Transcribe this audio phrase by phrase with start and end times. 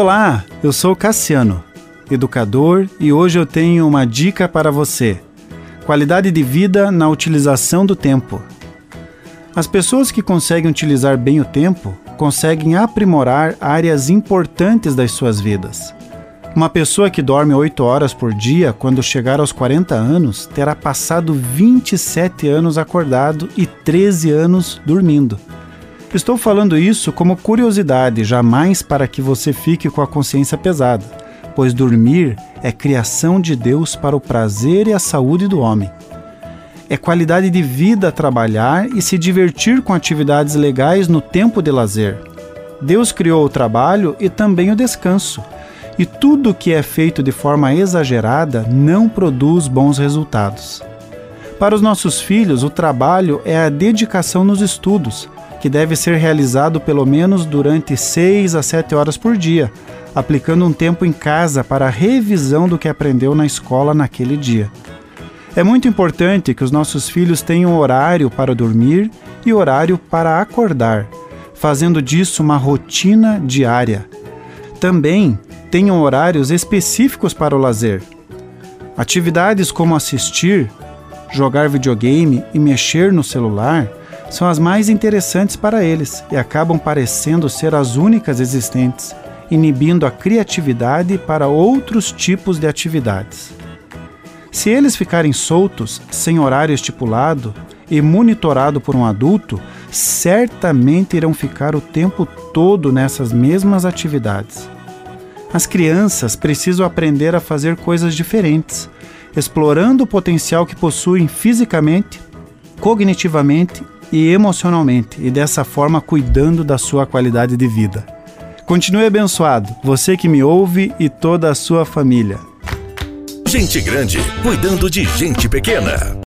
[0.00, 1.64] Olá, eu sou Cassiano,
[2.08, 5.20] educador, e hoje eu tenho uma dica para você:
[5.84, 8.40] qualidade de vida na utilização do tempo.
[9.56, 15.92] As pessoas que conseguem utilizar bem o tempo conseguem aprimorar áreas importantes das suas vidas.
[16.54, 21.34] Uma pessoa que dorme 8 horas por dia, quando chegar aos 40 anos, terá passado
[21.34, 25.36] 27 anos acordado e 13 anos dormindo.
[26.14, 31.04] Estou falando isso como curiosidade, jamais para que você fique com a consciência pesada,
[31.54, 35.90] pois dormir é criação de Deus para o prazer e a saúde do homem.
[36.88, 42.16] É qualidade de vida trabalhar e se divertir com atividades legais no tempo de lazer.
[42.80, 45.42] Deus criou o trabalho e também o descanso
[45.98, 50.80] e tudo que é feito de forma exagerada não produz bons resultados.
[51.58, 55.28] Para os nossos filhos, o trabalho é a dedicação nos estudos,
[55.60, 59.70] que deve ser realizado pelo menos durante 6 a 7 horas por dia,
[60.14, 64.70] aplicando um tempo em casa para a revisão do que aprendeu na escola naquele dia.
[65.56, 69.10] É muito importante que os nossos filhos tenham horário para dormir
[69.44, 71.06] e horário para acordar,
[71.54, 74.06] fazendo disso uma rotina diária.
[74.78, 75.38] Também
[75.70, 78.02] tenham horários específicos para o lazer.
[78.96, 80.70] Atividades como assistir,
[81.30, 83.88] jogar videogame e mexer no celular
[84.30, 89.14] são as mais interessantes para eles e acabam parecendo ser as únicas existentes,
[89.50, 93.52] inibindo a criatividade para outros tipos de atividades.
[94.52, 97.54] Se eles ficarem soltos, sem horário estipulado
[97.90, 104.68] e monitorado por um adulto, certamente irão ficar o tempo todo nessas mesmas atividades.
[105.52, 108.90] As crianças precisam aprender a fazer coisas diferentes,
[109.34, 112.20] explorando o potencial que possuem fisicamente,
[112.80, 118.06] cognitivamente e emocionalmente, e dessa forma cuidando da sua qualidade de vida.
[118.66, 122.38] Continue abençoado, você que me ouve e toda a sua família.
[123.46, 126.14] Gente grande cuidando de gente pequena.